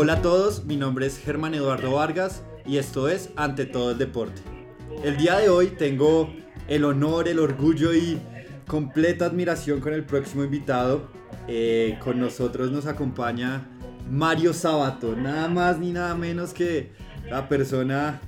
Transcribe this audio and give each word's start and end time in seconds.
Hola 0.00 0.12
a 0.12 0.22
todos, 0.22 0.64
mi 0.64 0.76
nombre 0.76 1.06
es 1.06 1.18
Germán 1.18 1.54
Eduardo 1.54 1.94
Vargas 1.94 2.44
y 2.64 2.76
esto 2.76 3.08
es 3.08 3.30
Ante 3.34 3.66
todo 3.66 3.90
el 3.90 3.98
deporte. 3.98 4.40
El 5.02 5.16
día 5.16 5.38
de 5.38 5.48
hoy 5.48 5.72
tengo 5.76 6.32
el 6.68 6.84
honor, 6.84 7.26
el 7.26 7.40
orgullo 7.40 7.92
y 7.92 8.16
completa 8.68 9.26
admiración 9.26 9.80
con 9.80 9.92
el 9.92 10.04
próximo 10.04 10.44
invitado. 10.44 11.10
Eh, 11.48 11.98
con 11.98 12.20
nosotros 12.20 12.70
nos 12.70 12.86
acompaña 12.86 13.66
Mario 14.08 14.54
Sabato, 14.54 15.16
nada 15.16 15.48
más 15.48 15.80
ni 15.80 15.90
nada 15.90 16.14
menos 16.14 16.54
que 16.54 16.92
la 17.28 17.48
persona 17.48 18.20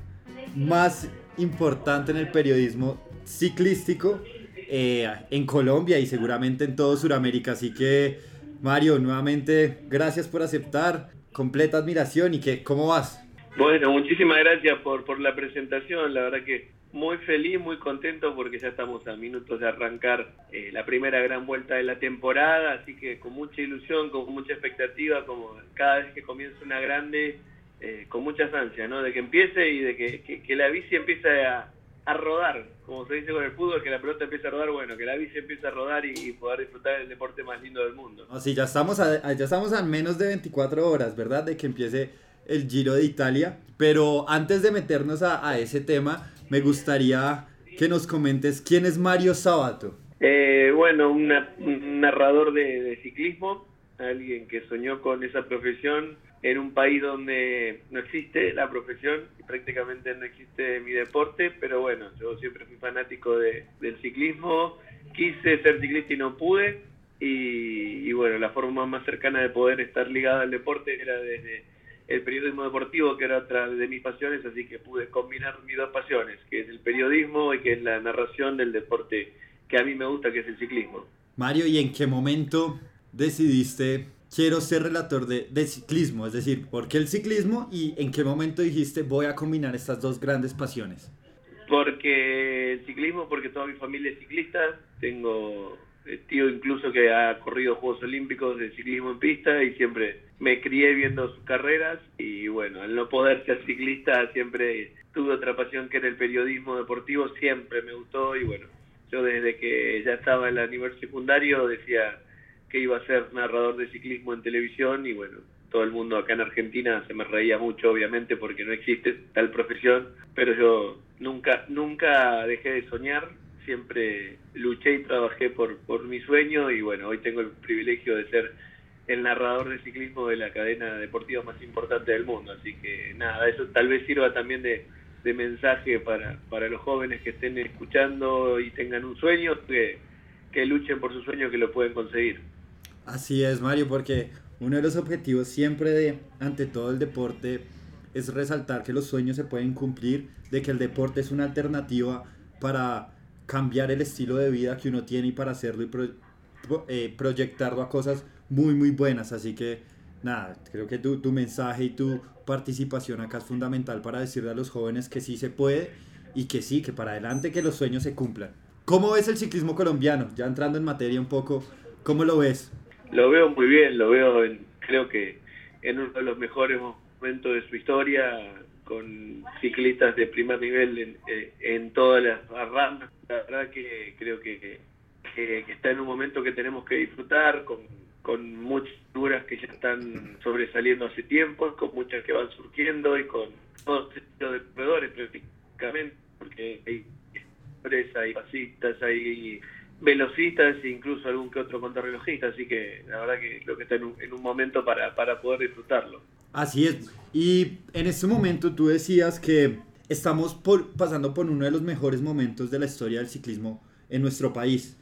más 0.57 1.07
importante 1.39 2.11
en 2.11 2.17
el 2.17 2.33
periodismo 2.33 3.01
ciclístico 3.25 4.21
eh, 4.57 5.09
en 5.31 5.47
Colombia 5.47 6.01
y 6.01 6.07
seguramente 6.07 6.65
en 6.65 6.75
todo 6.75 6.97
Sudamérica. 6.97 7.53
Así 7.53 7.73
que, 7.73 8.19
Mario, 8.61 8.99
nuevamente, 8.99 9.85
gracias 9.89 10.27
por 10.27 10.43
aceptar, 10.43 11.20
completa 11.33 11.79
admiración 11.79 12.35
y 12.35 12.41
que, 12.41 12.63
¿cómo 12.63 12.89
vas? 12.89 13.25
Bueno, 13.57 13.91
muchísimas 13.93 14.39
gracias 14.39 14.79
por, 14.81 15.05
por 15.05 15.21
la 15.21 15.35
presentación, 15.35 16.15
la 16.15 16.23
verdad 16.23 16.45
que 16.45 16.71
muy 16.93 17.19
feliz, 17.19 17.61
muy 17.61 17.79
contento 17.79 18.35
porque 18.35 18.59
ya 18.59 18.69
estamos 18.69 19.07
a 19.07 19.15
minutos 19.15 19.61
de 19.61 19.69
arrancar 19.69 20.33
eh, 20.51 20.71
la 20.73 20.85
primera 20.85 21.21
gran 21.21 21.47
vuelta 21.47 21.77
de 21.77 21.85
la 21.85 21.99
temporada, 21.99 22.73
así 22.73 22.97
que 22.97 23.19
con 23.21 23.33
mucha 23.33 23.61
ilusión, 23.61 24.11
con 24.11 24.33
mucha 24.33 24.53
expectativa, 24.55 25.25
como 25.25 25.57
cada 25.75 26.01
vez 26.01 26.13
que 26.15 26.23
comienza 26.23 26.65
una 26.65 26.81
grande, 26.81 27.39
eh, 27.81 28.07
con 28.09 28.25
muchas 28.25 28.53
ansias, 28.53 28.91
¿no? 28.91 29.03
De 29.03 29.13
que 29.13 29.21
empiece 29.21 29.69
y 29.69 29.81
de 29.81 29.97
que, 29.97 30.43
que, 30.43 30.57
la 30.57 30.69
bici 30.69 30.97
empiece 30.97 31.47
a, 31.47 31.73
a, 32.11 32.15
rodar, 32.15 32.65
como 32.87 33.07
se 33.07 33.15
dice 33.15 33.33
con 33.33 33.45
el 33.45 33.53
fútbol, 33.53 33.83
que 33.83 33.91
la 33.91 34.01
pelota 34.01 34.25
empiece 34.25 34.49
a 34.49 34.51
rodar, 34.51 34.71
bueno, 34.71 34.97
que 34.97 35.05
la 35.05 35.17
bici 35.17 35.39
empiece 35.39 35.67
a 35.67 35.71
rodar 35.71 36.05
y, 36.05 36.33
poder 36.33 36.61
disfrutar 36.61 36.99
del 36.99 37.09
deporte 37.09 37.43
más 37.43 37.63
lindo 37.63 37.85
del 37.85 37.95
mundo. 37.95 38.27
No, 38.31 38.41
sí, 38.41 38.55
ya 38.55 38.65
estamos, 38.65 39.01
a, 39.01 39.33
ya 39.33 39.45
estamos 39.45 39.73
a 39.73 39.83
menos 39.83 40.19
de 40.19 40.29
24 40.29 40.89
horas, 40.89 41.17
¿verdad? 41.17 41.45
De 41.45 41.57
que 41.57 41.67
empiece 41.67 42.11
el 42.47 42.69
Giro 42.69 42.95
de 42.95 43.05
Italia, 43.05 43.59
pero 43.77 44.29
antes 44.29 44.63
de 44.63 44.71
meternos 44.73 45.23
a, 45.23 45.49
a 45.49 45.59
ese 45.59 45.81
tema, 45.81 46.31
me 46.49 46.61
gustaría 46.61 47.47
que 47.79 47.89
nos 47.89 48.07
comentes 48.07 48.61
quién 48.61 48.85
es 48.85 48.99
Mario 48.99 49.35
Sabato. 49.35 49.95
Eh, 50.21 50.71
bueno, 50.75 51.11
un 51.11 51.29
narrador 52.01 52.53
de, 52.53 52.99
ciclismo, 53.03 53.67
alguien 53.99 54.47
que 54.49 54.61
soñó 54.69 55.01
con 55.01 55.25
esa 55.25 55.47
profesión 55.47 56.19
en 56.43 56.59
un 56.59 56.73
país 56.73 57.03
donde 57.03 57.83
no 57.91 58.01
existe 58.01 58.53
la 58.55 58.71
profesión 58.71 59.25
y 59.39 59.43
prácticamente 59.43 60.15
no 60.15 60.25
existe 60.25 60.81
mi 60.81 60.93
deporte, 60.93 61.51
pero 61.51 61.81
bueno, 61.81 62.07
yo 62.19 62.39
siempre 62.39 62.65
fui 62.65 62.77
fanático 62.77 63.39
de, 63.39 63.67
del 63.81 64.01
ciclismo, 64.01 64.79
quise 65.15 65.63
ser 65.63 65.81
ciclista 65.81 66.15
y 66.15 66.17
no 66.17 66.37
pude, 66.37 66.81
y, 67.21 68.09
y 68.09 68.13
bueno, 68.15 68.39
la 68.39 68.51
forma 68.51 68.87
más 68.87 69.05
cercana 69.05 69.43
de 69.43 69.51
poder 69.51 69.81
estar 69.81 70.11
ligado 70.11 70.41
al 70.41 70.51
deporte 70.51 71.01
era 71.01 71.21
desde 71.21 71.65
el 72.09 72.23
periodismo 72.23 72.65
deportivo, 72.65 73.17
que 73.17 73.25
era 73.25 73.39
otra 73.39 73.69
de 73.69 73.87
mis 73.87 74.03
pasiones, 74.03 74.45
así 74.45 74.67
que 74.67 74.79
pude 74.79 75.09
combinar 75.09 75.63
mis 75.65 75.77
dos 75.77 75.91
pasiones, 75.91 76.39
que 76.51 76.61
es 76.61 76.69
el 76.69 76.81
periodismo 76.81 77.55
y 77.55 77.61
que 77.61 77.75
es 77.75 77.83
la 77.83 78.01
narración 78.01 78.57
del 78.57 78.73
deporte 78.73 79.33
que 79.69 79.79
a 79.79 79.85
mí 79.85 79.95
me 79.95 80.07
gusta, 80.07 80.33
que 80.33 80.41
es 80.41 80.47
el 80.49 80.59
ciclismo. 80.59 81.07
Mario, 81.37 81.67
¿y 81.67 81.79
en 81.79 81.93
qué 81.93 82.07
momento 82.07 82.81
decidiste 83.13 84.07
quiero 84.35 84.61
ser 84.61 84.83
relator 84.83 85.27
de, 85.27 85.49
de, 85.51 85.67
ciclismo? 85.67 86.27
Es 86.27 86.33
decir, 86.33 86.67
¿por 86.67 86.89
qué 86.89 86.99
el 86.99 87.09
ciclismo 87.09 87.69
y 87.73 87.95
en 87.99 88.11
qué 88.11 88.25
momento 88.25 88.63
dijiste 88.63 89.03
voy 89.03 89.27
a 89.27 89.35
combinar 89.35 89.75
estas 89.75 90.01
dos 90.01 90.21
grandes 90.21 90.55
pasiones? 90.55 91.11
Porque 91.69 92.73
el 92.73 92.87
ciclismo, 92.87 93.29
porque 93.29 93.49
toda 93.49 93.67
mi 93.67 93.75
familia 93.75 94.11
es 94.11 94.19
ciclista, 94.19 94.59
tengo 95.01 95.79
eh, 96.07 96.19
tío 96.29 96.49
incluso 96.49 96.91
que 96.93 97.13
ha 97.13 97.39
corrido 97.41 97.77
Juegos 97.77 98.03
Olímpicos 98.03 98.59
de 98.59 98.71
ciclismo 98.71 99.13
en 99.13 99.19
pista 99.19 99.63
y 99.63 99.75
siempre 99.75 100.23
me 100.39 100.61
crié 100.61 100.95
viendo 100.95 101.33
sus 101.35 101.45
carreras 101.45 102.01
y 102.19 102.49
bueno, 102.49 102.81
al 102.81 102.95
no 102.95 103.09
poder 103.09 103.45
ser 103.45 103.65
ciclista 103.67 104.33
siempre 104.33 104.95
tuve 105.13 105.35
otra 105.35 105.55
pasión 105.55 105.89
que 105.89 105.99
era 105.99 106.09
el 106.09 106.17
periodismo 106.17 106.77
deportivo, 106.77 107.29
siempre 107.39 107.83
me 107.83 107.93
gustó 107.93 108.35
y 108.35 108.45
bueno, 108.45 108.67
yo 109.13 109.23
desde 109.23 109.57
que 109.57 110.03
ya 110.05 110.15
estaba 110.15 110.49
en 110.49 110.57
el 110.57 110.71
nivel 110.71 110.99
secundario 111.01 111.69
decía 111.69 112.19
que 112.71 112.79
iba 112.79 112.97
a 112.97 113.07
ser 113.07 113.33
narrador 113.33 113.77
de 113.77 113.89
ciclismo 113.89 114.33
en 114.33 114.43
televisión 114.43 115.07
y 115.07 115.13
bueno, 115.13 115.39
todo 115.71 115.83
el 115.83 115.91
mundo 115.91 116.17
acá 116.17 116.33
en 116.33 116.41
Argentina 116.41 117.05
se 117.07 117.15
me 117.15 117.25
reía 117.25 117.59
mucho 117.59 117.91
obviamente 117.91 118.37
porque 118.37 118.65
no 118.65 118.73
existe 118.73 119.17
tal 119.35 119.51
profesión, 119.51 120.09
pero 120.35 120.55
yo 120.55 121.03
nunca 121.19 121.65
nunca 121.69 122.47
dejé 122.47 122.73
de 122.73 122.89
soñar 122.89 123.29
siempre 123.65 124.39
luché 124.55 124.95
y 124.95 125.05
trabajé 125.05 125.51
por, 125.51 125.79
por 125.79 126.05
mi 126.05 126.21
sueño 126.21 126.71
y 126.71 126.81
bueno, 126.81 127.09
hoy 127.09 127.19
tengo 127.19 127.41
el 127.41 127.51
privilegio 127.51 128.17
de 128.17 128.29
ser 128.31 128.53
el 129.07 129.23
narrador 129.23 129.69
de 129.69 129.79
ciclismo 129.81 130.29
de 130.29 130.37
la 130.37 130.53
cadena 130.53 130.95
deportiva 130.95 131.43
más 131.43 131.61
importante 131.63 132.13
del 132.13 132.25
mundo. 132.25 132.53
Así 132.53 132.75
que 132.75 133.15
nada, 133.17 133.49
eso 133.49 133.67
tal 133.67 133.89
vez 133.89 134.07
sirva 134.07 134.33
también 134.33 134.63
de, 134.63 134.87
mensaje 135.23 136.01
para, 136.01 136.39
para 136.49 136.69
los 136.69 136.81
jóvenes 136.81 137.21
que 137.23 137.31
estén 137.31 137.59
escuchando 137.59 138.59
y 138.59 138.71
tengan 138.71 139.05
un 139.05 139.17
sueño, 139.17 139.55
que, 139.67 139.99
que 140.51 140.65
luchen 140.67 140.99
por 140.99 141.13
su 141.13 141.23
sueño, 141.23 141.51
que 141.51 141.59
lo 141.59 141.71
pueden 141.73 141.93
conseguir. 141.93 142.41
Así 143.11 143.43
es, 143.43 143.61
Mario, 143.61 143.89
porque 143.89 144.31
uno 144.61 144.77
de 144.77 144.83
los 144.83 144.95
objetivos 144.95 145.49
siempre 145.49 145.91
de, 145.91 146.21
ante 146.39 146.67
todo 146.67 146.91
el 146.91 147.01
deporte, 147.01 147.67
es 148.15 148.33
resaltar 148.33 148.85
que 148.85 148.93
los 148.93 149.07
sueños 149.07 149.35
se 149.35 149.43
pueden 149.43 149.75
cumplir, 149.75 150.31
de 150.53 150.63
que 150.63 150.71
el 150.71 150.79
deporte 150.79 151.21
es 151.21 151.33
una 151.33 151.45
alternativa 151.45 152.23
para 152.61 153.13
cambiar 153.47 153.91
el 153.91 154.01
estilo 154.01 154.37
de 154.37 154.51
vida 154.51 154.77
que 154.77 154.89
uno 154.89 155.05
tiene 155.05 155.29
y 155.29 155.33
para 155.33 155.51
hacerlo 155.51 155.83
y 155.83 155.91
eh, 156.87 157.13
proyectarlo 157.19 157.83
a 157.83 157.89
cosas 157.89 158.23
muy, 158.49 158.75
muy 158.75 158.93
buenas. 158.93 159.33
Así 159.33 159.57
que, 159.57 159.83
nada, 160.23 160.55
creo 160.71 160.87
que 160.87 160.99
tu, 160.99 161.21
tu 161.21 161.33
mensaje 161.33 161.85
y 161.85 161.91
tu 161.91 162.21
participación 162.47 163.21
acá 163.23 163.39
es 163.39 163.45
fundamental 163.45 164.03
para 164.03 164.21
decirle 164.21 164.51
a 164.51 164.55
los 164.55 164.71
jóvenes 164.71 165.09
que 165.09 165.21
sí 165.21 165.37
se 165.37 165.51
puede 165.51 165.91
y 166.37 166.45
que 166.45 166.63
sí, 166.63 166.81
que 166.81 166.93
para 166.93 167.11
adelante, 167.11 167.51
que 167.51 167.61
los 167.61 167.75
sueños 167.75 168.05
se 168.05 168.15
cumplan. 168.15 168.53
¿Cómo 168.85 169.11
ves 169.11 169.27
el 169.27 169.37
ciclismo 169.37 169.75
colombiano? 169.75 170.29
Ya 170.37 170.47
entrando 170.47 170.79
en 170.79 170.85
materia 170.85 171.21
un 171.21 171.27
poco, 171.27 171.65
¿cómo 172.05 172.25
lo 172.25 172.39
ves? 172.39 172.71
Lo 173.13 173.31
veo 173.31 173.51
muy 173.51 173.67
bien, 173.67 173.99
lo 173.99 174.11
veo, 174.11 174.43
creo 174.81 175.09
que 175.09 175.39
en 175.83 175.99
uno 175.99 176.13
de 176.13 176.23
los 176.23 176.39
mejores 176.39 176.81
momentos 176.81 177.55
de 177.55 177.69
su 177.69 177.77
historia, 177.77 178.55
con 178.85 179.45
ciclistas 179.61 180.17
de 180.17 180.27
primer 180.27 180.61
nivel 180.61 180.99
en, 180.99 181.17
eh, 181.29 181.53
en 181.61 181.93
todas 181.93 182.25
las 182.25 182.49
ramas. 182.49 183.09
La 183.29 183.37
verdad 183.37 183.71
que 183.71 184.17
creo 184.19 184.41
que, 184.41 184.81
está 185.69 185.93
en 185.93 186.01
un 186.01 186.07
momento 186.07 186.43
que 186.43 186.51
tenemos 186.51 186.85
que 186.85 186.97
disfrutar, 186.97 187.65
con, 187.65 187.79
con 188.23 188.57
muchas 188.57 188.93
figuras 189.13 189.45
que 189.45 189.59
ya 189.59 189.69
están 189.73 190.37
sobresaliendo 190.43 191.07
hace 191.07 191.23
tiempo, 191.23 191.77
con 191.77 191.95
muchas 191.95 192.25
que 192.25 192.33
van 192.33 192.51
surgiendo 192.51 193.17
y 193.17 193.25
con 193.29 193.51
todo 193.85 194.09
tipo 194.09 194.53
de 194.53 194.61
proveedores 194.61 195.13
prácticamente, 195.13 196.17
porque 196.39 196.81
hay 196.87 197.05
hay 198.17 198.35
pasistas, 198.35 199.03
hay 199.03 199.61
velocistas 200.01 200.77
e 200.83 200.89
incluso 200.89 201.29
algún 201.29 201.51
que 201.51 201.61
otro 201.61 201.81
contrarrelojista, 201.81 202.49
así 202.49 202.67
que 202.67 203.05
la 203.09 203.21
verdad 203.21 203.41
que 203.41 203.61
creo 203.65 203.77
que 203.77 203.83
está 203.83 203.97
en 203.97 204.05
un, 204.05 204.15
en 204.21 204.33
un 204.33 204.43
momento 204.43 204.85
para, 204.85 205.15
para 205.15 205.41
poder 205.41 205.61
disfrutarlo. 205.61 206.23
Así 206.53 206.87
es. 206.87 207.11
Y 207.33 207.79
en 207.93 208.07
este 208.07 208.27
momento 208.27 208.75
tú 208.75 208.89
decías 208.89 209.39
que 209.39 209.79
estamos 210.09 210.59
pasando 210.97 211.33
por 211.35 211.49
uno 211.49 211.65
de 211.65 211.71
los 211.71 211.83
mejores 211.83 212.21
momentos 212.21 212.71
de 212.71 212.79
la 212.79 212.87
historia 212.87 213.21
del 213.21 213.29
ciclismo 213.29 213.83
en 214.09 214.23
nuestro 214.23 214.53
país. 214.53 214.97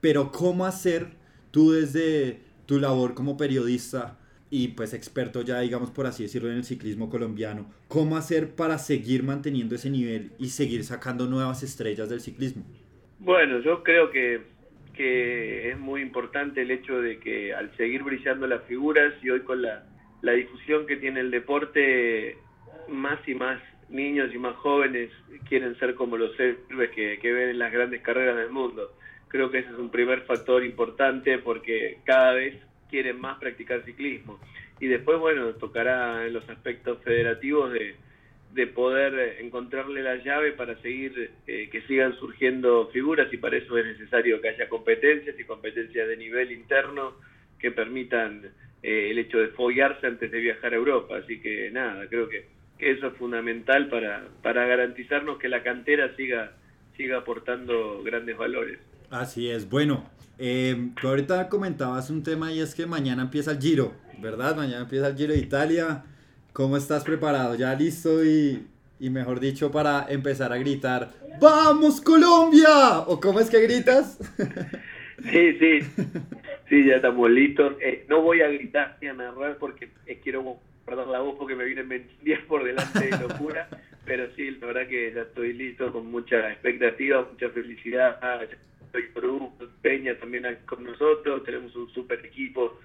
Pero 0.00 0.32
¿cómo 0.32 0.64
hacer 0.64 1.08
tú 1.50 1.72
desde 1.72 2.40
tu 2.66 2.80
labor 2.80 3.14
como 3.14 3.36
periodista 3.36 4.18
y 4.50 4.68
pues 4.68 4.94
experto 4.94 5.42
ya 5.42 5.60
digamos 5.60 5.90
por 5.90 6.06
así 6.06 6.22
decirlo 6.22 6.50
en 6.50 6.58
el 6.58 6.64
ciclismo 6.64 7.10
colombiano, 7.10 7.70
cómo 7.88 8.16
hacer 8.16 8.54
para 8.54 8.78
seguir 8.78 9.22
manteniendo 9.22 9.74
ese 9.74 9.90
nivel 9.90 10.32
y 10.38 10.48
seguir 10.50 10.84
sacando 10.84 11.26
nuevas 11.26 11.62
estrellas 11.62 12.08
del 12.08 12.20
ciclismo? 12.20 12.64
Bueno, 13.24 13.60
yo 13.60 13.82
creo 13.82 14.10
que, 14.10 14.40
que 14.94 15.70
es 15.70 15.78
muy 15.78 16.02
importante 16.02 16.62
el 16.62 16.70
hecho 16.70 17.00
de 17.00 17.18
que 17.18 17.52
al 17.52 17.74
seguir 17.76 18.02
brillando 18.02 18.46
las 18.46 18.62
figuras 18.64 19.12
y 19.22 19.30
hoy 19.30 19.40
con 19.40 19.62
la 19.62 19.84
la 20.24 20.32
difusión 20.32 20.86
que 20.86 20.96
tiene 20.96 21.20
el 21.20 21.30
deporte, 21.30 22.38
más 22.88 23.20
y 23.28 23.34
más 23.34 23.60
niños 23.90 24.34
y 24.34 24.38
más 24.38 24.56
jóvenes 24.56 25.10
quieren 25.46 25.78
ser 25.78 25.94
como 25.94 26.16
los 26.16 26.32
héroes 26.40 26.90
que, 26.92 27.18
que 27.20 27.32
ven 27.32 27.50
en 27.50 27.58
las 27.58 27.70
grandes 27.70 28.00
carreras 28.00 28.36
del 28.38 28.50
mundo. 28.50 28.90
Creo 29.28 29.50
que 29.50 29.58
ese 29.58 29.68
es 29.68 29.78
un 29.78 29.90
primer 29.90 30.22
factor 30.22 30.64
importante 30.64 31.38
porque 31.38 31.98
cada 32.04 32.32
vez 32.32 32.58
quieren 32.88 33.20
más 33.20 33.38
practicar 33.38 33.84
ciclismo. 33.84 34.40
Y 34.80 34.86
después, 34.86 35.18
bueno, 35.18 35.52
tocará 35.56 36.26
en 36.26 36.32
los 36.32 36.48
aspectos 36.48 37.02
federativos 37.04 37.70
de, 37.72 37.94
de 38.54 38.68
poder 38.68 39.38
encontrarle 39.40 40.00
la 40.02 40.16
llave 40.16 40.52
para 40.52 40.80
seguir, 40.80 41.32
eh, 41.46 41.68
que 41.70 41.82
sigan 41.82 42.16
surgiendo 42.18 42.88
figuras 42.92 43.32
y 43.32 43.36
para 43.36 43.56
eso 43.56 43.76
es 43.76 43.84
necesario 43.84 44.40
que 44.40 44.48
haya 44.48 44.68
competencias 44.68 45.38
y 45.38 45.44
competencias 45.44 46.06
de 46.06 46.16
nivel 46.16 46.52
interno 46.52 47.14
que 47.58 47.72
permitan 47.72 48.42
eh, 48.82 49.10
el 49.10 49.18
hecho 49.18 49.38
de 49.38 49.48
follarse 49.48 50.06
antes 50.06 50.30
de 50.30 50.38
viajar 50.38 50.72
a 50.72 50.76
Europa. 50.76 51.16
Así 51.16 51.40
que 51.40 51.68
nada, 51.72 52.06
creo 52.08 52.28
que, 52.28 52.46
eso 52.78 53.06
es 53.06 53.14
fundamental 53.14 53.88
para, 53.88 54.26
para 54.42 54.66
garantizarnos 54.66 55.38
que 55.38 55.48
la 55.48 55.62
cantera 55.62 56.14
siga, 56.16 56.52
siga 56.96 57.18
aportando 57.18 58.02
grandes 58.02 58.36
valores. 58.36 58.78
Así 59.10 59.48
es, 59.48 59.68
bueno, 59.70 60.10
eh, 60.38 60.90
tú 61.00 61.08
ahorita 61.08 61.48
comentabas 61.48 62.10
un 62.10 62.22
tema 62.22 62.52
y 62.52 62.60
es 62.60 62.74
que 62.74 62.86
mañana 62.86 63.22
empieza 63.22 63.52
el 63.52 63.58
Giro, 63.58 63.94
¿verdad? 64.18 64.56
Mañana 64.56 64.82
empieza 64.82 65.08
el 65.08 65.16
Giro 65.16 65.32
de 65.32 65.38
Italia. 65.38 66.04
¿Cómo 66.54 66.76
estás 66.76 67.02
preparado? 67.02 67.56
¿Ya 67.56 67.74
listo 67.74 68.24
y, 68.24 68.64
y 69.00 69.10
mejor 69.10 69.40
dicho 69.40 69.72
para 69.72 70.06
empezar 70.08 70.52
a 70.52 70.56
gritar 70.56 71.10
¡Vamos 71.40 72.00
Colombia! 72.00 73.00
¿O 73.08 73.18
cómo 73.18 73.40
es 73.40 73.50
que 73.50 73.60
gritas? 73.60 74.18
Sí, 75.30 75.58
sí, 75.58 75.80
sí, 76.68 76.86
ya 76.86 76.96
estamos 76.96 77.30
listos. 77.30 77.74
Eh, 77.80 78.04
no 78.08 78.20
voy 78.20 78.40
a 78.40 78.48
gritar 78.48 78.98
ni 79.00 79.06
a 79.06 79.12
narrar 79.14 79.58
porque 79.58 79.88
eh, 80.06 80.20
quiero 80.22 80.58
guardar 80.84 81.06
la 81.06 81.20
voz 81.20 81.36
porque 81.38 81.54
me 81.54 81.64
vienen 81.64 81.88
20 81.88 82.24
días 82.24 82.40
por 82.48 82.64
delante 82.64 82.98
de 82.98 83.10
locura, 83.12 83.68
pero 84.04 84.26
sí, 84.34 84.50
la 84.50 84.66
verdad 84.66 84.88
que 84.88 85.12
ya 85.14 85.22
estoy 85.22 85.52
listo 85.52 85.92
con 85.92 86.10
mucha 86.10 86.50
expectativa, 86.50 87.26
mucha 87.30 87.48
felicidad. 87.50 88.18
Estoy 88.42 89.02
por 89.14 89.24
Peña 89.82 90.18
también 90.18 90.58
con 90.66 90.82
nosotros, 90.82 91.44
tenemos 91.44 91.74
un 91.76 91.88
super 91.90 92.18
equipo 92.26 92.80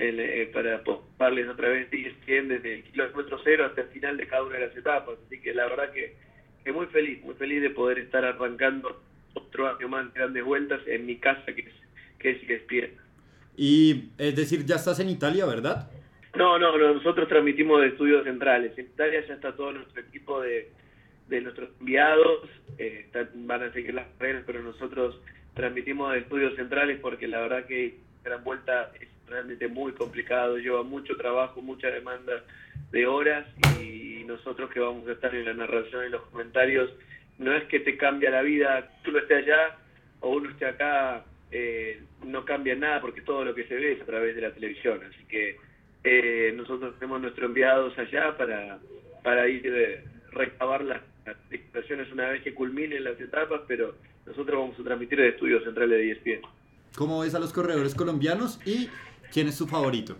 eh, 0.00 0.50
para 0.52 0.82
darles 1.18 1.48
otra 1.48 1.68
vez 1.68 1.90
10 1.90 2.14
desde 2.48 2.74
el 2.74 2.82
kilómetro 2.84 3.38
cero 3.42 3.66
hasta 3.66 3.82
el 3.82 3.88
final 3.88 4.16
de 4.16 4.26
cada 4.26 4.44
una 4.44 4.58
de 4.58 4.66
las 4.66 4.76
etapas. 4.76 5.16
Así 5.26 5.40
que 5.40 5.54
la 5.54 5.64
verdad 5.66 5.90
que, 5.92 6.16
que 6.64 6.72
muy 6.72 6.86
feliz, 6.86 7.22
muy 7.22 7.34
feliz 7.34 7.62
de 7.62 7.70
poder 7.70 7.98
estar 7.98 8.24
arrancando 8.24 9.02
otro 9.34 9.68
año 9.68 9.88
más 9.88 10.12
de 10.12 10.18
grandes 10.18 10.44
vueltas 10.44 10.80
en 10.86 11.06
mi 11.06 11.16
casa, 11.16 11.44
que 11.46 11.62
es, 11.62 11.74
que 12.18 12.30
es 12.30 12.50
ESPN. 12.50 12.92
Y 13.56 14.10
es 14.18 14.36
decir, 14.36 14.64
ya 14.64 14.76
estás 14.76 15.00
en 15.00 15.08
Italia, 15.08 15.46
¿verdad? 15.46 15.90
No, 16.36 16.58
no, 16.58 16.76
nosotros 16.76 17.28
transmitimos 17.28 17.80
de 17.80 17.88
estudios 17.88 18.24
centrales. 18.24 18.76
En 18.76 18.86
Italia 18.86 19.24
ya 19.26 19.34
está 19.34 19.56
todo 19.56 19.72
nuestro 19.72 20.02
equipo 20.02 20.42
de, 20.42 20.70
de 21.28 21.40
nuestros 21.40 21.70
enviados, 21.80 22.48
eh, 22.78 23.06
van 23.34 23.62
a 23.62 23.72
seguir 23.72 23.94
las 23.94 24.06
reglas, 24.18 24.44
pero 24.46 24.62
nosotros 24.62 25.18
transmitimos 25.54 26.12
de 26.12 26.20
estudios 26.20 26.54
centrales 26.56 27.00
porque 27.00 27.26
la 27.26 27.40
verdad 27.40 27.64
que 27.66 27.98
Gran 28.22 28.44
Vuelta 28.44 28.92
es 29.00 29.08
realmente 29.28 29.68
muy 29.68 29.92
complicado, 29.92 30.58
lleva 30.58 30.82
mucho 30.82 31.16
trabajo, 31.16 31.62
mucha 31.62 31.88
demanda 31.88 32.44
de 32.90 33.06
horas 33.06 33.46
y 33.80 34.24
nosotros 34.24 34.70
que 34.70 34.80
vamos 34.80 35.06
a 35.08 35.12
estar 35.12 35.34
en 35.34 35.44
la 35.44 35.54
narración 35.54 36.06
y 36.06 36.10
los 36.10 36.22
comentarios 36.22 36.90
no 37.38 37.54
es 37.54 37.64
que 37.64 37.80
te 37.80 37.96
cambia 37.96 38.30
la 38.30 38.42
vida, 38.42 38.90
tú 39.02 39.10
lo 39.10 39.18
estés 39.18 39.44
allá 39.44 39.76
o 40.20 40.30
uno 40.30 40.50
esté 40.50 40.66
acá, 40.66 41.24
eh, 41.50 42.00
no 42.24 42.44
cambia 42.44 42.74
nada 42.74 43.00
porque 43.00 43.20
todo 43.20 43.44
lo 43.44 43.54
que 43.54 43.64
se 43.64 43.74
ve 43.74 43.92
es 43.92 44.02
a 44.02 44.06
través 44.06 44.34
de 44.34 44.42
la 44.42 44.52
televisión. 44.52 45.00
Así 45.04 45.24
que 45.28 45.56
eh, 46.04 46.52
nosotros 46.56 46.94
tenemos 46.98 47.20
nuestros 47.20 47.48
enviados 47.48 47.96
allá 47.98 48.36
para, 48.36 48.78
para 49.22 49.48
ir 49.48 49.66
eh, 49.66 50.04
recabar 50.32 50.82
las, 50.84 51.02
las 51.24 52.12
una 52.12 52.30
vez 52.30 52.42
que 52.42 52.54
culminen 52.54 53.04
las 53.04 53.20
etapas, 53.20 53.62
pero 53.66 53.94
nosotros 54.24 54.58
vamos 54.58 54.78
a 54.78 54.82
transmitir 54.82 55.20
el 55.20 55.32
estudio 55.32 55.62
central 55.62 55.90
de 55.90 56.12
ESPN. 56.12 56.42
¿Cómo 56.96 57.20
ves 57.20 57.34
a 57.34 57.38
los 57.38 57.52
corredores 57.52 57.94
colombianos 57.94 58.58
y 58.66 58.88
quién 59.32 59.48
es 59.48 59.54
su 59.56 59.66
favorito? 59.66 60.16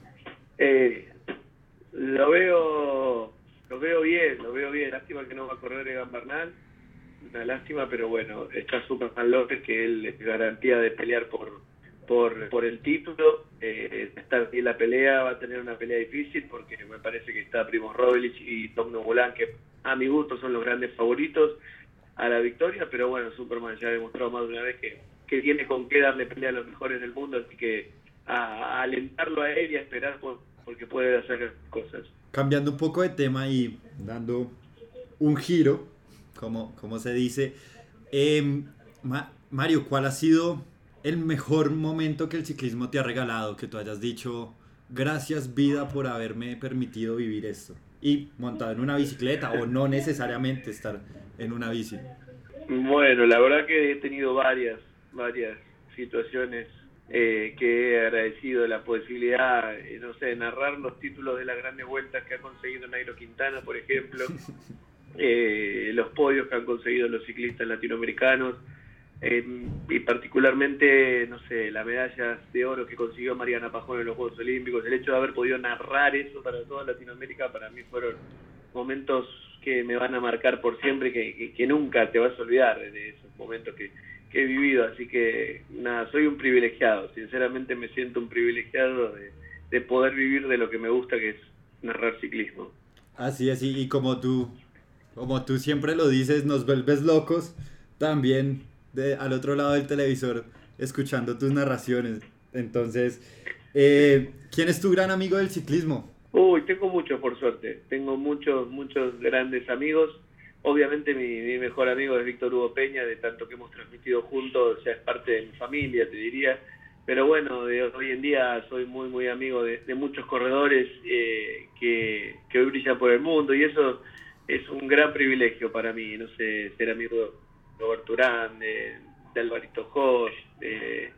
lo 1.92 2.30
veo 2.30 3.32
lo 3.68 3.80
veo 3.80 4.00
bien, 4.02 4.38
lo 4.42 4.52
veo 4.52 4.70
bien. 4.70 4.90
Lástima 4.90 5.26
que 5.26 5.34
no 5.34 5.46
va 5.46 5.54
a 5.54 5.60
correr 5.60 5.86
Egan 5.88 6.12
Bernal 6.12 6.52
una 7.30 7.44
lástima, 7.44 7.88
pero 7.88 8.08
bueno, 8.08 8.48
está 8.52 8.86
Superman 8.86 9.30
López, 9.30 9.62
que 9.62 9.84
él 9.84 10.06
es 10.06 10.18
garantía 10.18 10.78
de 10.78 10.90
pelear 10.90 11.28
por, 11.28 11.60
por, 12.06 12.48
por 12.48 12.64
el 12.64 12.80
título. 12.80 13.46
Eh, 13.60 14.12
estar 14.16 14.48
en 14.52 14.64
la 14.64 14.76
pelea, 14.76 15.22
va 15.22 15.30
a 15.30 15.38
tener 15.38 15.60
una 15.60 15.76
pelea 15.76 15.98
difícil 15.98 16.46
porque 16.48 16.76
me 16.84 16.98
parece 16.98 17.32
que 17.32 17.40
está 17.40 17.66
Primo 17.66 17.92
Roglic 17.92 18.34
y 18.40 18.68
Tom 18.70 18.92
Novolan, 18.92 19.34
que 19.34 19.54
a 19.84 19.96
mi 19.96 20.06
gusto 20.06 20.38
son 20.38 20.52
los 20.52 20.64
grandes 20.64 20.94
favoritos 20.94 21.58
a 22.16 22.28
la 22.28 22.40
victoria, 22.40 22.88
pero 22.90 23.08
bueno, 23.08 23.30
Superman 23.32 23.76
ya 23.78 23.88
ha 23.88 23.92
demostrado 23.92 24.30
más 24.30 24.42
de 24.42 24.54
una 24.54 24.62
vez 24.62 24.76
que, 24.76 25.00
que 25.26 25.42
tiene 25.42 25.66
con 25.66 25.88
qué 25.88 26.00
darle 26.00 26.26
pelea 26.26 26.50
a 26.50 26.52
los 26.52 26.66
mejores 26.66 27.00
del 27.00 27.12
mundo, 27.12 27.42
así 27.44 27.56
que 27.56 27.90
a, 28.26 28.82
alentarlo 28.82 29.42
a 29.42 29.50
él 29.50 29.72
y 29.72 29.76
a 29.76 29.80
esperar 29.80 30.18
por, 30.20 30.40
porque 30.64 30.86
puede 30.86 31.18
hacer 31.18 31.54
cosas. 31.70 32.02
Cambiando 32.30 32.72
un 32.72 32.76
poco 32.76 33.02
de 33.02 33.10
tema 33.10 33.48
y 33.48 33.78
dando 33.98 34.50
un 35.18 35.36
giro, 35.36 35.86
como, 36.38 36.74
como 36.76 36.98
se 36.98 37.12
dice. 37.12 37.54
Em, 38.12 38.66
Mario, 39.50 39.86
¿cuál 39.88 40.06
ha 40.06 40.10
sido 40.10 40.64
el 41.02 41.16
mejor 41.18 41.70
momento 41.70 42.28
que 42.28 42.36
el 42.36 42.44
ciclismo 42.44 42.90
te 42.90 42.98
ha 42.98 43.02
regalado? 43.02 43.56
Que 43.56 43.66
tú 43.66 43.78
hayas 43.78 44.00
dicho, 44.00 44.54
gracias 44.90 45.54
vida 45.54 45.88
por 45.88 46.06
haberme 46.06 46.56
permitido 46.56 47.16
vivir 47.16 47.46
esto. 47.46 47.74
Y 48.02 48.28
montado 48.38 48.72
en 48.72 48.80
una 48.80 48.96
bicicleta 48.96 49.52
o 49.52 49.66
no 49.66 49.88
necesariamente 49.88 50.70
estar 50.70 51.00
en 51.38 51.52
una 51.52 51.70
bici. 51.70 51.98
Bueno, 52.68 53.26
la 53.26 53.38
verdad 53.38 53.66
que 53.66 53.92
he 53.92 53.96
tenido 53.96 54.34
varias, 54.34 54.80
varias 55.12 55.56
situaciones 55.94 56.68
eh, 57.08 57.54
que 57.58 57.92
he 57.92 58.00
agradecido 58.00 58.66
la 58.66 58.82
posibilidad, 58.82 59.78
eh, 59.78 59.98
no 60.00 60.14
sé, 60.14 60.26
de 60.26 60.36
narrar 60.36 60.78
los 60.78 60.98
títulos 60.98 61.38
de 61.38 61.44
las 61.44 61.56
grandes 61.56 61.86
vueltas 61.86 62.24
que 62.24 62.34
ha 62.34 62.38
conseguido 62.38 62.88
Nairo 62.88 63.14
Quintana, 63.14 63.60
por 63.60 63.76
ejemplo. 63.76 64.24
eh, 65.18 65.90
los 65.94 66.08
podios 66.10 66.48
que 66.48 66.54
han 66.54 66.64
conseguido 66.64 67.08
los 67.08 67.24
ciclistas 67.24 67.66
latinoamericanos 67.66 68.56
eh, 69.22 69.44
y 69.88 70.00
particularmente, 70.00 71.26
no 71.28 71.38
sé, 71.48 71.70
la 71.70 71.84
medalla 71.84 72.38
de 72.52 72.64
oro 72.66 72.86
que 72.86 72.96
consiguió 72.96 73.34
Mariana 73.34 73.72
Pajón 73.72 74.00
en 74.00 74.06
los 74.06 74.16
Juegos 74.16 74.38
Olímpicos, 74.38 74.84
el 74.84 74.92
hecho 74.92 75.12
de 75.12 75.16
haber 75.16 75.32
podido 75.32 75.56
narrar 75.56 76.14
eso 76.14 76.42
para 76.42 76.62
toda 76.64 76.84
Latinoamérica, 76.84 77.50
para 77.50 77.70
mí 77.70 77.82
fueron 77.84 78.16
momentos 78.74 79.26
que 79.62 79.82
me 79.84 79.96
van 79.96 80.14
a 80.14 80.20
marcar 80.20 80.60
por 80.60 80.78
siempre, 80.80 81.12
que, 81.12 81.54
que, 81.56 81.66
nunca 81.66 82.10
te 82.10 82.18
vas 82.18 82.38
a 82.38 82.42
olvidar 82.42 82.78
de 82.78 83.08
esos 83.08 83.34
momentos 83.36 83.74
que, 83.74 83.90
que, 84.30 84.42
he 84.42 84.46
vivido. 84.46 84.84
Así 84.84 85.08
que, 85.08 85.62
nada, 85.70 86.10
soy 86.10 86.26
un 86.26 86.36
privilegiado, 86.36 87.12
sinceramente 87.14 87.74
me 87.74 87.88
siento 87.88 88.20
un 88.20 88.28
privilegiado 88.28 89.12
de, 89.12 89.32
de 89.70 89.80
poder 89.80 90.14
vivir 90.14 90.46
de 90.48 90.58
lo 90.58 90.70
que 90.70 90.78
me 90.78 90.88
gusta, 90.88 91.18
que 91.18 91.30
es 91.30 91.36
narrar 91.82 92.20
ciclismo. 92.20 92.70
Así, 93.16 93.50
así, 93.50 93.78
y 93.78 93.88
como 93.88 94.20
tú 94.20 94.50
como 95.16 95.46
tú 95.46 95.56
siempre 95.56 95.96
lo 95.96 96.08
dices, 96.08 96.44
nos 96.44 96.66
vuelves 96.66 97.00
locos 97.00 97.56
también 97.96 98.60
de, 98.92 99.14
al 99.14 99.32
otro 99.32 99.54
lado 99.54 99.72
del 99.72 99.86
televisor 99.86 100.44
escuchando 100.76 101.38
tus 101.38 101.50
narraciones. 101.52 102.20
Entonces, 102.52 103.22
eh, 103.72 104.30
¿quién 104.54 104.68
es 104.68 104.78
tu 104.78 104.90
gran 104.90 105.10
amigo 105.10 105.38
del 105.38 105.48
ciclismo? 105.48 106.12
Uy, 106.32 106.60
tengo 106.66 106.90
muchos, 106.90 107.18
por 107.18 107.38
suerte. 107.38 107.80
Tengo 107.88 108.18
muchos, 108.18 108.68
muchos 108.68 109.18
grandes 109.18 109.66
amigos. 109.70 110.10
Obviamente 110.68 111.14
mi, 111.14 111.58
mejor 111.58 111.88
amigo 111.88 112.18
es 112.18 112.24
Víctor 112.24 112.52
Hugo 112.52 112.74
Peña, 112.74 113.04
de 113.04 113.14
tanto 113.14 113.46
que 113.46 113.54
hemos 113.54 113.70
transmitido 113.70 114.22
juntos, 114.22 114.82
ya 114.84 114.90
es 114.90 114.98
parte 114.98 115.30
de 115.30 115.42
mi 115.42 115.52
familia, 115.52 116.10
te 116.10 116.16
diría. 116.16 116.58
Pero 117.04 117.24
bueno, 117.24 117.66
de 117.66 117.84
hoy 117.84 118.10
en 118.10 118.20
día 118.20 118.66
soy 118.68 118.84
muy, 118.84 119.08
muy 119.08 119.28
amigo 119.28 119.62
de, 119.62 119.94
muchos 119.94 120.26
corredores 120.26 120.88
eh, 121.04 121.68
que, 121.78 122.34
hoy 122.52 122.64
brillan 122.64 122.98
por 122.98 123.12
el 123.12 123.20
mundo 123.20 123.54
y 123.54 123.62
eso 123.62 124.02
es 124.48 124.68
un 124.68 124.88
gran 124.88 125.12
privilegio 125.12 125.70
para 125.70 125.92
mí, 125.92 126.16
no 126.16 126.26
sé, 126.36 126.72
ser 126.76 126.90
amigo 126.90 127.14
de 127.16 127.30
Roberto 127.78 128.14
Urán, 128.14 128.58
de, 128.58 128.96
Alvarito 129.36 129.84
Josh, 129.84 130.34
de, 130.58 131.12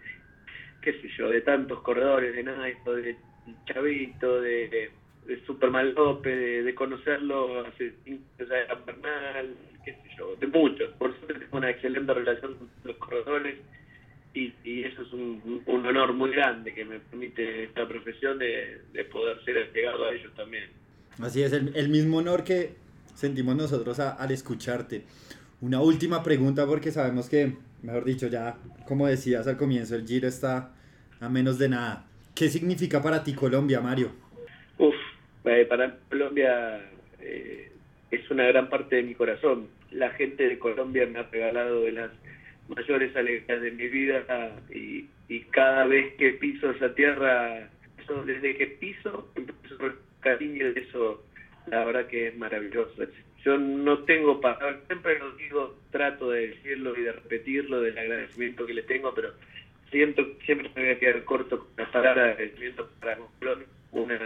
qué 0.83 0.93
sé 0.93 1.09
yo, 1.17 1.31
de 1.31 1.41
tantos 1.41 1.81
corredores, 1.81 2.37
de 2.37 2.43
Naito, 2.43 2.97
de 2.97 3.17
Chavito, 3.65 4.43
de, 4.43 4.91
de 5.29 5.45
Superman 5.45 5.95
López, 5.95 6.65
de, 6.65 6.75
conocerlo 6.75 7.61
hace 7.67 7.93
años 8.07 8.21
de 8.39 8.45
Bernal, 8.87 9.55
qué 9.85 9.93
sé 9.93 10.09
yo, 10.17 10.35
de 10.37 10.47
muchos. 10.47 10.91
Por 10.95 11.15
suerte 11.19 11.35
tengo 11.35 11.59
una 11.59 11.71
excelente 11.71 12.15
relación 12.15 12.55
con 12.55 12.69
los 12.83 12.97
corredores 12.97 13.59
y, 14.33 14.55
y 14.65 14.85
eso 14.85 15.03
es 15.03 15.13
un, 15.13 15.63
un, 15.67 15.87
honor 15.87 16.15
muy 16.15 16.31
grande 16.31 16.73
que 16.73 16.85
me 16.85 16.99
permite 16.99 17.65
esta 17.65 17.87
profesión 17.87 18.39
de, 18.39 18.81
de 18.95 19.05
poder 19.05 19.45
ser 19.45 19.71
llegado 19.75 20.07
a 20.07 20.15
ellos 20.15 20.33
también. 20.35 20.65
Así 21.21 21.43
es, 21.43 21.53
el, 21.53 21.77
el 21.77 21.91
mismo 21.91 22.19
honor 22.19 22.43
que 22.43 22.77
sentimos 23.15 23.55
nosotros 23.55 24.01
al 24.01 24.31
escucharte. 24.31 25.05
Una 25.61 25.83
última 25.83 26.23
pregunta 26.23 26.67
porque 26.67 26.91
sabemos 26.91 27.29
que, 27.29 27.53
mejor 27.83 28.05
dicho, 28.05 28.29
ya 28.29 28.57
como 28.87 29.07
decías 29.07 29.47
al 29.47 29.59
comienzo, 29.59 29.95
el 29.95 30.07
Giro 30.07 30.27
está 30.27 30.73
a 31.21 31.29
menos 31.29 31.59
de 31.59 31.69
nada. 31.69 32.07
¿Qué 32.35 32.49
significa 32.49 33.03
para 33.03 33.23
ti 33.25 33.35
Colombia, 33.35 33.83
Mario? 33.83 34.28
Eh, 35.49 35.65
para 35.65 35.97
Colombia 36.11 36.81
eh, 37.21 37.73
es 38.11 38.31
una 38.31 38.45
gran 38.45 38.69
parte 38.69 38.97
de 38.97 39.03
mi 39.03 39.15
corazón. 39.15 39.69
La 39.91 40.11
gente 40.11 40.47
de 40.47 40.59
Colombia 40.59 41.07
me 41.07 41.21
ha 41.21 41.23
regalado 41.23 41.83
de 41.83 41.93
las 41.93 42.11
mayores 42.69 43.17
alegrías 43.17 43.63
de 43.63 43.71
mi 43.71 43.89
vida 43.89 44.25
y, 44.71 45.07
y 45.29 45.41
cada 45.51 45.87
vez 45.87 46.15
que 46.17 46.33
piso 46.33 46.71
esa 46.71 46.95
tierra, 46.95 47.69
eso, 47.99 48.25
desde 48.25 48.57
que 48.57 48.67
piso, 48.67 49.31
empiezo 49.35 49.79
con 49.79 49.97
cariño 50.21 50.73
de 50.73 50.81
eso 50.81 51.25
la 51.67 51.85
verdad 51.85 52.07
que 52.07 52.29
es 52.29 52.37
maravilloso. 52.37 53.05
Yo 53.45 53.57
no 53.57 54.01
tengo 54.01 54.41
palabras, 54.41 54.81
siempre 54.87 55.19
lo 55.19 55.31
digo, 55.33 55.79
trato 55.91 56.31
de 56.31 56.49
decirlo 56.49 56.95
y 56.99 57.03
de 57.03 57.13
repetirlo 57.13 57.81
del 57.81 57.97
agradecimiento 57.97 58.67
que 58.67 58.75
le 58.75 58.83
tengo, 58.83 59.15
pero 59.15 59.33
siento 59.91 60.27
siempre 60.45 60.71
me 60.75 60.83
voy 60.83 60.91
a 60.91 60.99
quedar 60.99 61.25
corto 61.25 61.61
con 61.61 61.69
las 61.77 61.89
palabras 61.91 62.27
de 62.27 62.33
agradecimiento 62.33 62.91
para 63.01 63.19
una 63.93 64.19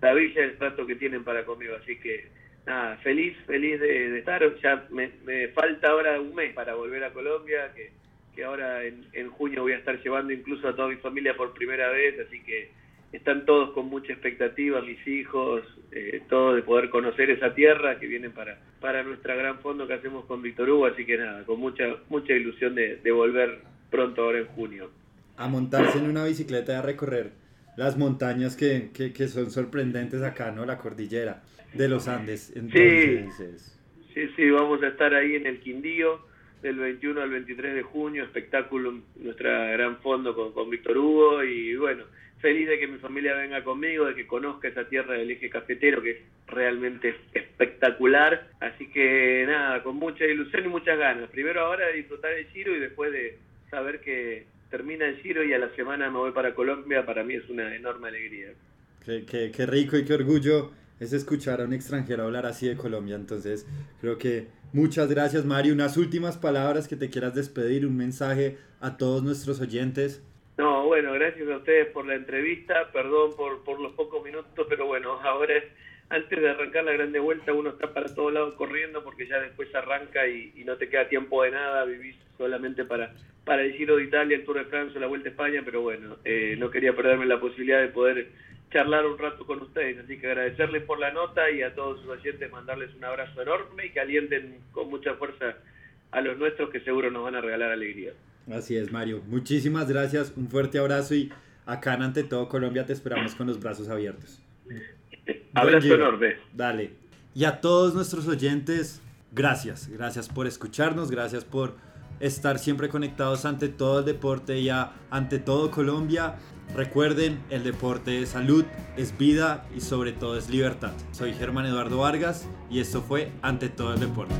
maravilla 0.00 0.44
el 0.44 0.58
trato 0.58 0.86
que 0.86 0.96
tienen 0.96 1.24
para 1.24 1.44
conmigo, 1.44 1.74
así 1.80 1.96
que 1.96 2.28
nada, 2.66 2.96
feliz, 2.98 3.36
feliz 3.46 3.80
de, 3.80 4.18
estar, 4.18 4.42
ya 4.60 4.86
me, 4.90 5.10
me, 5.24 5.48
falta 5.48 5.88
ahora 5.88 6.20
un 6.20 6.34
mes 6.34 6.52
para 6.52 6.74
volver 6.74 7.04
a 7.04 7.12
Colombia, 7.12 7.72
que, 7.74 7.92
que 8.34 8.44
ahora 8.44 8.84
en, 8.84 9.06
en 9.12 9.30
junio 9.30 9.62
voy 9.62 9.72
a 9.72 9.78
estar 9.78 10.00
llevando 10.02 10.32
incluso 10.32 10.68
a 10.68 10.74
toda 10.74 10.88
mi 10.88 10.96
familia 10.96 11.36
por 11.36 11.54
primera 11.54 11.88
vez, 11.90 12.18
así 12.26 12.42
que 12.42 12.70
están 13.12 13.46
todos 13.46 13.70
con 13.70 13.86
mucha 13.86 14.12
expectativa, 14.12 14.80
mis 14.82 15.06
hijos, 15.06 15.62
eh, 15.92 16.22
todos 16.28 16.56
de 16.56 16.62
poder 16.62 16.90
conocer 16.90 17.30
esa 17.30 17.54
tierra 17.54 17.98
que 17.98 18.06
viene 18.06 18.30
para, 18.30 18.58
para 18.80 19.02
nuestra 19.04 19.34
gran 19.36 19.60
fondo 19.60 19.86
que 19.86 19.94
hacemos 19.94 20.24
con 20.26 20.42
Víctor 20.42 20.68
Hugo, 20.68 20.86
así 20.86 21.06
que 21.06 21.16
nada, 21.16 21.44
con 21.44 21.60
mucha, 21.60 21.84
mucha 22.08 22.32
ilusión 22.32 22.74
de, 22.74 22.96
de 22.96 23.12
volver 23.12 23.60
pronto 23.90 24.22
ahora 24.22 24.40
en 24.40 24.46
junio. 24.46 24.90
A 25.36 25.48
montarse 25.48 25.98
en 25.98 26.08
una 26.08 26.24
bicicleta 26.24 26.78
a 26.78 26.82
recorrer 26.82 27.45
las 27.76 27.96
montañas 27.96 28.56
que, 28.56 28.90
que, 28.94 29.12
que, 29.12 29.28
son 29.28 29.50
sorprendentes 29.50 30.22
acá, 30.22 30.50
¿no? 30.50 30.64
La 30.64 30.78
cordillera 30.78 31.42
de 31.74 31.88
los 31.88 32.08
Andes. 32.08 32.52
Entonces, 32.56 33.32
sí, 33.36 34.14
sí, 34.14 34.28
sí, 34.36 34.50
vamos 34.50 34.82
a 34.82 34.88
estar 34.88 35.14
ahí 35.14 35.34
en 35.34 35.46
el 35.46 35.60
Quindío 35.60 36.20
del 36.62 36.76
21 36.76 37.20
al 37.20 37.30
23 37.30 37.74
de 37.74 37.82
junio, 37.82 38.24
espectáculo, 38.24 39.00
nuestra 39.16 39.70
gran 39.72 39.98
fondo 39.98 40.34
con, 40.34 40.52
con 40.52 40.70
Víctor 40.70 40.96
Hugo 40.98 41.44
y 41.44 41.76
bueno, 41.76 42.04
feliz 42.40 42.68
de 42.68 42.78
que 42.78 42.86
mi 42.86 42.98
familia 42.98 43.34
venga 43.34 43.62
conmigo, 43.62 44.06
de 44.06 44.14
que 44.14 44.26
conozca 44.26 44.68
esa 44.68 44.88
tierra 44.88 45.14
del 45.14 45.30
eje 45.30 45.50
cafetero 45.50 46.02
que 46.02 46.10
es 46.10 46.18
realmente 46.46 47.14
espectacular. 47.34 48.48
Así 48.60 48.88
que 48.88 49.44
nada, 49.46 49.82
con 49.82 49.96
mucha 49.96 50.24
ilusión 50.24 50.64
y 50.64 50.68
muchas 50.68 50.98
ganas. 50.98 51.30
Primero 51.30 51.60
ahora 51.60 51.88
de 51.88 51.94
disfrutar 51.94 52.32
el 52.32 52.46
giro 52.46 52.74
y 52.74 52.80
después 52.80 53.12
de 53.12 53.38
saber 53.70 54.00
que 54.00 54.46
termina 54.70 55.06
el 55.06 55.16
giro 55.18 55.44
y 55.44 55.52
a 55.52 55.58
la 55.58 55.74
semana 55.74 56.10
me 56.10 56.18
voy 56.18 56.32
para 56.32 56.54
Colombia, 56.54 57.04
para 57.04 57.22
mí 57.22 57.34
es 57.34 57.48
una 57.48 57.74
enorme 57.74 58.08
alegría. 58.08 58.48
Qué, 59.04 59.24
qué, 59.24 59.52
qué 59.54 59.66
rico 59.66 59.96
y 59.96 60.04
qué 60.04 60.14
orgullo 60.14 60.72
es 60.98 61.12
escuchar 61.12 61.60
a 61.60 61.64
un 61.64 61.72
extranjero 61.72 62.24
hablar 62.24 62.46
así 62.46 62.68
de 62.68 62.76
Colombia. 62.76 63.16
Entonces, 63.16 63.66
creo 64.00 64.18
que 64.18 64.48
muchas 64.72 65.10
gracias, 65.10 65.44
Mario. 65.44 65.74
Unas 65.74 65.96
últimas 65.96 66.38
palabras 66.38 66.88
que 66.88 66.96
te 66.96 67.10
quieras 67.10 67.34
despedir, 67.34 67.86
un 67.86 67.96
mensaje 67.96 68.58
a 68.80 68.96
todos 68.96 69.22
nuestros 69.22 69.60
oyentes. 69.60 70.22
No, 70.58 70.86
bueno, 70.86 71.12
gracias 71.12 71.48
a 71.50 71.58
ustedes 71.58 71.88
por 71.88 72.06
la 72.06 72.14
entrevista. 72.14 72.90
Perdón 72.92 73.32
por, 73.36 73.62
por 73.62 73.78
los 73.80 73.92
pocos 73.92 74.24
minutos, 74.24 74.66
pero 74.68 74.86
bueno, 74.86 75.12
ahora 75.22 75.56
es, 75.56 75.64
antes 76.08 76.40
de 76.40 76.50
arrancar 76.50 76.84
la 76.84 76.92
grande 76.92 77.18
vuelta 77.18 77.52
uno 77.52 77.70
está 77.70 77.92
para 77.92 78.14
todos 78.14 78.32
lados 78.32 78.54
corriendo 78.54 79.02
porque 79.02 79.26
ya 79.26 79.40
después 79.40 79.74
arranca 79.74 80.26
y, 80.28 80.52
no 80.64 80.76
te 80.76 80.88
queda 80.88 81.08
tiempo 81.08 81.42
de 81.42 81.52
nada, 81.52 81.84
vivís 81.84 82.16
solamente 82.36 82.84
para, 82.84 83.14
para 83.44 83.62
el 83.62 83.72
Giro 83.72 83.96
de 83.96 84.04
Italia, 84.04 84.36
el 84.36 84.44
Tour 84.44 84.58
de 84.58 84.64
Francia, 84.64 85.00
la 85.00 85.06
Vuelta 85.06 85.28
a 85.28 85.30
España, 85.30 85.62
pero 85.64 85.82
bueno, 85.82 86.16
eh, 86.24 86.56
no 86.58 86.70
quería 86.70 86.94
perderme 86.94 87.26
la 87.26 87.40
posibilidad 87.40 87.80
de 87.80 87.88
poder 87.88 88.28
charlar 88.72 89.06
un 89.06 89.18
rato 89.18 89.46
con 89.46 89.62
ustedes, 89.62 89.98
así 89.98 90.18
que 90.18 90.26
agradecerles 90.26 90.82
por 90.82 90.98
la 90.98 91.12
nota 91.12 91.50
y 91.50 91.62
a 91.62 91.74
todos 91.74 92.00
sus 92.00 92.08
oyentes 92.08 92.50
mandarles 92.50 92.94
un 92.94 93.04
abrazo 93.04 93.40
enorme 93.42 93.86
y 93.86 93.90
que 93.90 94.00
alienten 94.00 94.58
con 94.72 94.90
mucha 94.90 95.14
fuerza 95.14 95.56
a 96.10 96.20
los 96.20 96.36
nuestros 96.38 96.70
que 96.70 96.80
seguro 96.80 97.10
nos 97.10 97.24
van 97.24 97.36
a 97.36 97.40
regalar 97.40 97.70
alegría. 97.70 98.12
Así 98.50 98.76
es, 98.76 98.92
Mario. 98.92 99.22
Muchísimas 99.26 99.88
gracias, 99.88 100.32
un 100.36 100.48
fuerte 100.48 100.78
abrazo 100.78 101.14
y 101.14 101.32
acá 101.64 101.94
en 101.94 102.02
Ante 102.02 102.22
Todo 102.22 102.48
Colombia 102.48 102.86
te 102.86 102.92
esperamos 102.92 103.34
con 103.34 103.46
los 103.46 103.60
brazos 103.60 103.88
abiertos. 103.88 104.40
Abrazo 105.56 105.94
enorme. 105.94 106.36
Dale. 106.52 106.94
Y 107.34 107.44
a 107.44 107.60
todos 107.60 107.94
nuestros 107.94 108.26
oyentes, 108.28 109.02
gracias. 109.32 109.88
Gracias 109.88 110.28
por 110.28 110.46
escucharnos, 110.46 111.10
gracias 111.10 111.44
por 111.44 111.74
estar 112.20 112.58
siempre 112.58 112.88
conectados 112.88 113.44
ante 113.44 113.68
todo 113.68 114.00
el 114.00 114.04
deporte 114.04 114.58
y 114.58 114.70
ante 115.10 115.38
todo 115.38 115.70
Colombia. 115.70 116.36
Recuerden, 116.74 117.42
el 117.50 117.62
deporte 117.62 118.22
es 118.22 118.30
salud, 118.30 118.64
es 118.96 119.16
vida 119.16 119.66
y 119.74 119.80
sobre 119.80 120.12
todo 120.12 120.36
es 120.36 120.50
libertad. 120.50 120.92
Soy 121.12 121.32
Germán 121.32 121.66
Eduardo 121.66 121.98
Vargas 121.98 122.48
y 122.70 122.80
esto 122.80 123.02
fue 123.02 123.30
Ante 123.42 123.68
todo 123.68 123.94
el 123.94 124.00
deporte. 124.00 124.34